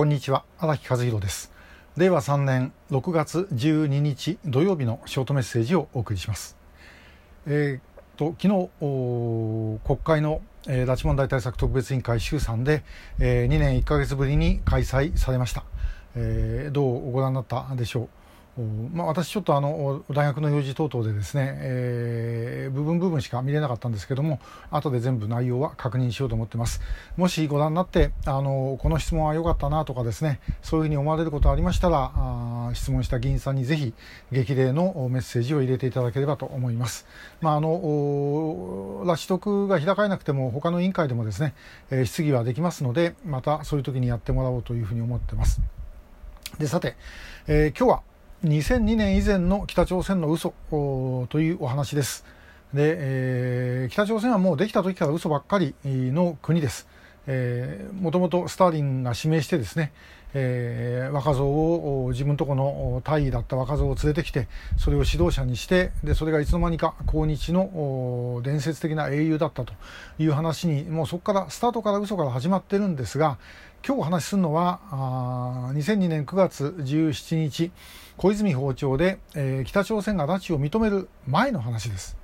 [0.00, 0.46] こんにちは。
[0.58, 1.52] 荒木和弘です。
[1.98, 6.56] 令和3年6月12日土曜日のショートメッセージをお送りします。
[7.46, 12.82] えー、と昨日国会の、えー、拉致問題対策特別委員会衆参で、
[13.18, 15.64] えー、2年1か月ぶりに開催されました、
[16.16, 18.08] えー、どうご覧になったでしょう？
[18.92, 24.40] まあ、私ちょっとあの大学の用事等々でですね、えー、部分部分しか見れなかったんですけども
[24.70, 26.80] 後で全部内容は確認しようと思ってます。
[27.16, 33.94] もしご覧になってあのこの質問は良かったなとかですねそういうふうに思われることありましたらあ質問した議員さんにぜひ
[34.32, 37.06] 激励のメッセージを入れていただければと思います。
[37.40, 37.70] まああの
[39.04, 41.54] 拉致特が開かれなくても他の委員会でもですね、
[41.90, 45.60] えー、質疑はできますのでまたそういう時にやってもらおうというふうに思ってます。
[46.58, 46.96] でさて、
[47.46, 48.02] えー、今日は
[48.44, 52.24] 2002年以前の北朝鮮の嘘というお話です。
[52.72, 56.88] で、えー、北朝鮮はもうできた時から嘘ばっかりの国です。
[58.00, 59.92] もともとスターリンが指名してですね、
[60.32, 69.74] えー、若造を自分とこの大尉だった若造を連れてきてそれを指導者にしてでそれがいつの間にか抗日の伝説的な英雄だったと
[70.18, 73.38] いう話にもうそこからスタートから嘘から始まってるんですが
[73.86, 77.72] 今日お話しするのはあ2002年9月17日
[78.18, 82.18] 小泉訪朝で、えー、北朝鮮が拉致を認める前の話です。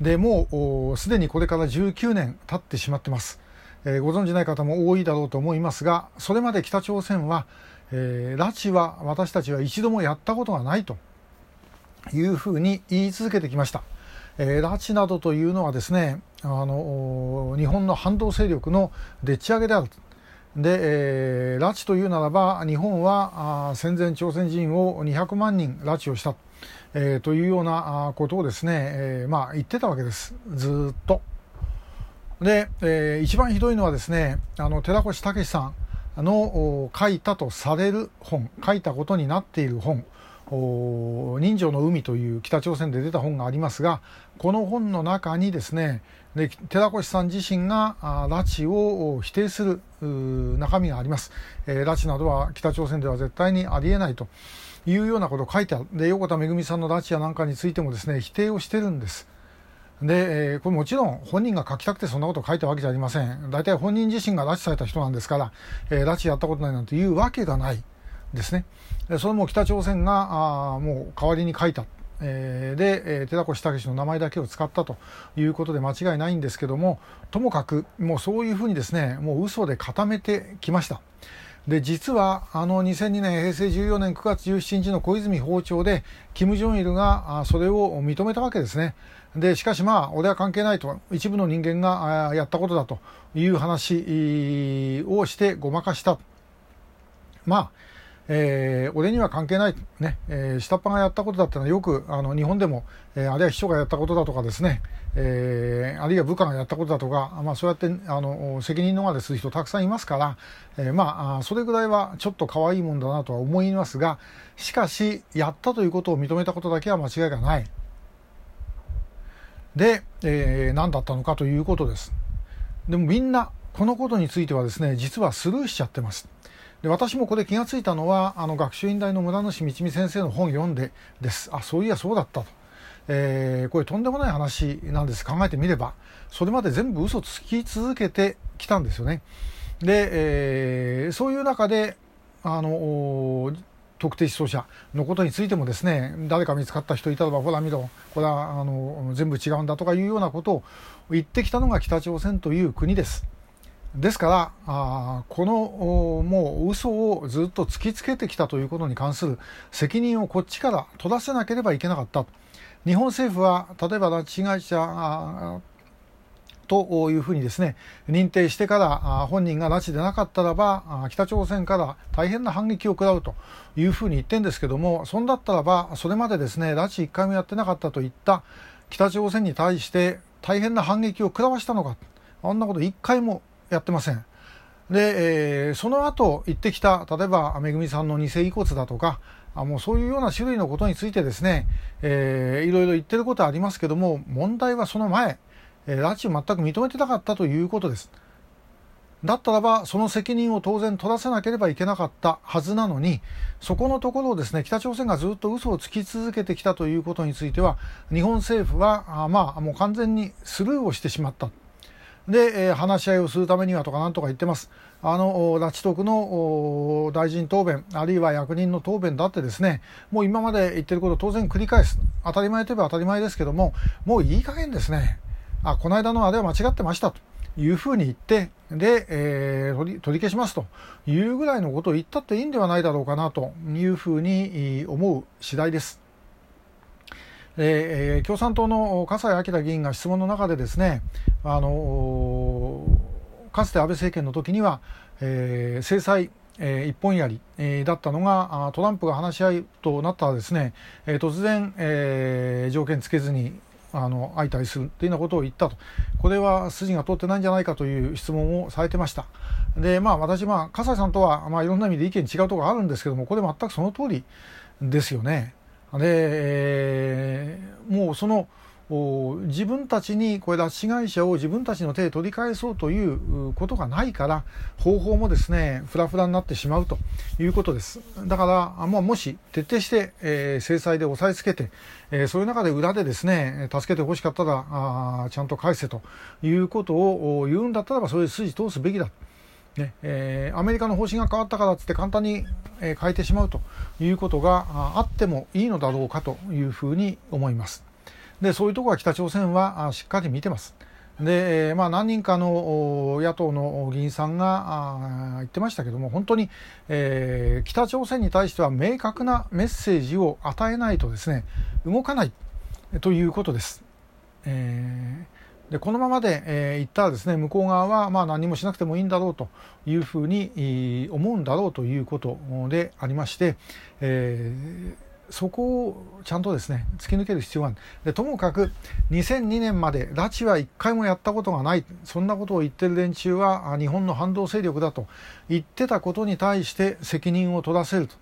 [0.00, 3.40] でもうすでにこれから19年経ってしまってます。
[3.84, 7.46] えー、ご存じない方も多いだろうと思いますがそれまで北朝鮮は、
[7.90, 10.96] えー、拉致は私たちは一度もやったことがないと
[12.12, 13.82] いうふうに言い続けてきました。
[14.38, 19.88] えー、拉致などというのはですねあの日本の反動勢力のでっち上げである
[20.56, 20.78] で、
[21.54, 26.36] えー、拉致というならば日本はあ戦前朝鮮人を200万人拉致をした、
[26.94, 31.22] えー、というようなことをですね、えー、まあ言ってたわけですずっと。
[32.40, 35.72] で、えー、一番ひどいのはですねあの寺越武さ
[36.16, 40.04] んの書いたとされる本書いたことになっている本
[40.50, 44.00] 人情の海という北朝鮮で出た本がありますが
[44.38, 46.02] この本の中にですね
[46.34, 49.80] で寺越さん自身が拉致を否定する
[50.58, 51.30] 中身があります、
[51.66, 54.26] えー、拉致などは北朝鮮では絶対にありえないと
[54.86, 55.86] いうようなことを書いてある。
[55.92, 59.28] で横田めぐみさんの拉致やなんかについてもですね否定をしてるんです。
[60.02, 63.50] で、え、これもちろん本人が書きたくてそんなことを書いたわけじゃありません。
[63.50, 65.52] 大体本人自身が拉致された人なんですから、
[65.90, 67.82] えー、拉致やったことないなんていうわけがない
[68.34, 68.64] ですね。
[69.18, 71.86] それも北朝鮮があもう代わりに書いた。
[72.20, 74.96] で、寺越武の名前だけを使ったと
[75.36, 81.00] いうことで間違いないんですけどもともかくもうそういうふうにですねもう嘘で固めてきました。
[81.66, 86.04] で実はあの2002年平成14年9月17日の小泉訪朝で
[86.34, 88.94] 金正日がそれを認めたわけですね。
[89.34, 92.98] でしかしまあ俺は関係ないと一部の人間がやったことだと
[93.34, 96.18] いう話をしてごまかした
[97.46, 97.70] まあ
[98.28, 102.84] えー、俺には関係ない、ねえー、下っ端がやったことだったのはよくあの日本でも、
[103.16, 104.80] えー、あるいは秘書がやったことだとかですね、
[105.14, 110.38] えー、あるいは部下がやったことだとか、まあ、そうやってあの責任逃れする人たくさんいますから、
[110.78, 114.18] えー、まあそれぐらいはちょっと可愛いもんだなとは思いますが
[114.56, 117.64] しかしやったということを認めたことだけは間違いがない。
[119.76, 122.12] で、えー、何だったのかということです。
[122.88, 126.28] でもみんなこのことについてはですね実はスルーしちゃってます。
[126.84, 131.48] で私もこれ気がついたのはあの学習院大の村主道美先生の本読んでです。
[131.50, 132.46] あそういやそうだったと、
[133.08, 135.24] えー、これとんでもない話なんです。
[135.24, 135.94] 考えてみれば
[136.28, 139.22] それまで全部嘘つき続けてきたんですよね。
[139.80, 141.96] で、えー、そういう中で
[142.42, 143.50] あの
[143.98, 147.88] 特定失踪者のことについてもですね誰か見つかった人いたらばほら見ろ。
[148.12, 150.62] これはあの全部違うんだとかいうようなことを
[151.10, 153.24] 言ってきたのが北朝鮮という国です。
[153.94, 155.54] ですからあこの
[156.22, 159.38] もう嘘をずっと突きつけてきたということに関する
[159.70, 162.26] 責任をこっちから取らせなければいけなかった。
[162.84, 165.60] 日本政府は例えば拉致被害者
[166.66, 167.76] というふうにですね
[168.08, 173.34] 認定してから本人が拉致でなかったらば北朝鮮から大変な反撃を食らうと
[173.76, 178.42] いうふうに言ってるんですけどもそんだったらばそれまでですね拉致1回もやってなかったといった
[178.90, 181.96] 北朝鮮に対して大変な反撃を食らわしたのか
[182.42, 183.40] あんなこと1回も
[183.74, 184.24] やってません。
[184.90, 189.20] で、えー、その後言ってきた、例えば、めぐみさんの偽遺骨だとか、
[189.54, 191.66] あもうそういうような種類のことについてですね、
[192.02, 195.38] えー、いろいろ言ってることはありますけども、問題はその前、
[195.86, 198.10] えー、拉致を全く認めてなかったということです。
[199.24, 203.22] だったらば、その責任を当然取らせなければいけなかったはずなのに、
[203.58, 207.78] そこのところをですね、北朝鮮がずっと嘘をつき続けてきたということについては、
[208.12, 211.48] 日本政府は、あまあ、もう完全にスルーをしてしまった。
[212.28, 214.70] で、えー、話し合いをするためにはとかなんとか言ってます。
[215.02, 221.98] あの、拉致特の大臣答弁、あるいは役人の答弁だってですね、もう今まで言ってることを当然繰り返す。
[222.24, 223.74] 当たり前といえば当たり前ですけども、
[224.06, 225.18] もういい加減ですね。
[225.62, 227.18] あ、この間のあれは間違ってましたと
[227.58, 230.66] いうふうに言って、で、えー、取り取り消しますと
[231.06, 236.03] いうぐらいのことを言ったっていいんではないだろうかなというふうに思う次第です。
[237.56, 241.02] えー、共産党の笠井明議員が質問の中でですね、
[241.44, 242.86] あの
[243.52, 244.80] かつて安倍政権の時には、
[245.20, 250.72] えー、制裁えー、一本槍、えー、だったのがトランプが話し合いとなったらですね、
[251.06, 253.52] えー、突然、えー、条件つけずに
[253.92, 255.76] あの相対するというようなことを言ったと。
[256.20, 259.26] これは筋が通ってないんじゃないかという質問をされてました。
[259.76, 264.24] でまあ私まあ笠井さんとは、まあ、いろんな意味で意見違うところがあるんですけどもこれ全くその通り
[264.82, 265.54] ですよね。
[265.98, 267.58] で、
[267.88, 268.48] もうその
[268.90, 274.44] 自分たちにこれ拉致被害者を自分たちの手で取り返そうということがないから
[274.78, 276.98] 方法もですねフラフラになってしまうと
[277.38, 278.00] いうことです。
[278.26, 281.70] だからもうもし徹底して、えー、制裁で押さえつけて、
[282.10, 286.02] えー、そういう中で裏でですね助けてほしかったらあちゃんと返せと
[286.42, 289.08] いうことを言うんだったらばそういう筋通すべきだ
[289.76, 292.44] ねえー、アメリカの方針が変わったからっつって簡単に、
[292.80, 293.60] えー、変えてしまうと
[294.00, 294.66] いうことが
[294.96, 297.84] あってもいいのだろうかというふうに思います。
[298.40, 300.74] でそういうところは北朝鮮はしっかり見てます。
[301.20, 306.50] で、まあ、何人かの野党の議員さんが言ってましたけども本当に、
[306.88, 311.44] えー、北朝鮮に対しては明確なメッセージを与えないとですね
[311.86, 312.32] 動かない
[313.00, 313.82] ということです。
[314.46, 315.33] えー、
[315.74, 319.48] でこのままで、えー、言ったらですね向こう側はまあ何もしなくてもいいんだろうと
[319.86, 323.56] いうふうに思うんだろうということでありまして、
[324.00, 327.76] えーそこをちゃんとですね突き抜ける必要がある。
[328.04, 328.70] でともかく
[329.10, 331.84] 2002年まで拉致は1回もやったことがない。
[332.04, 335.06] そんなことを言ってる連中は日本の反動勢力だと
[335.48, 338.16] 言ってたことに対して責任を取らせると。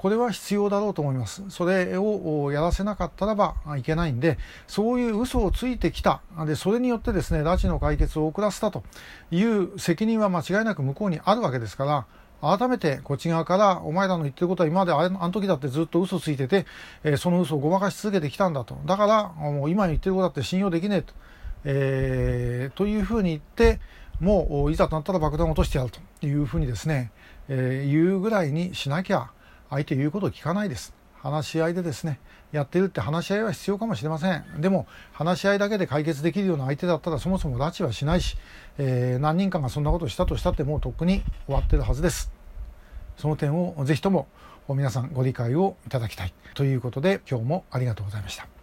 [0.00, 1.42] これは必要だろうと思います。
[1.50, 6.22] それをやらせなかったらばいけないんでそういう嘘をついてきた。
[6.46, 8.82] でそれによってですね拉致の解決を遅らせたと
[9.30, 12.06] いう責任は間違いなく向こうにあるわけですか
[12.40, 16.64] ら改めてこっち側からお前らの言ってることは今まであの時だってずっと嘘ついてて、
[17.04, 18.78] えー、その嘘をごまかし続けてきたんだと。
[18.86, 21.14] だからもう今言ってることだって信用できねえと、
[21.64, 23.80] えー、というふうに言って
[24.18, 27.12] もういざとなったら爆弾を落としてやるというふうにですね、
[27.48, 29.30] えー、言うぐらいにしなきゃ
[29.70, 30.92] 相手言うことを聞かないです。
[31.22, 32.18] 話し合いでですね
[32.50, 34.44] やってるって話し合いは必要かもしれません。
[34.60, 38.36] でも話し合いだけで解決できるような相手だったらそもそも拉致はしないし、
[38.78, 42.32] えー、何人かがそんなことをしたとしたってもうとっくに終わってるはずです。
[43.16, 44.28] その点をぜひとも
[44.68, 46.32] 皆さんご理解をいただきたい。
[46.54, 48.59] ということで今日もありがとうございました。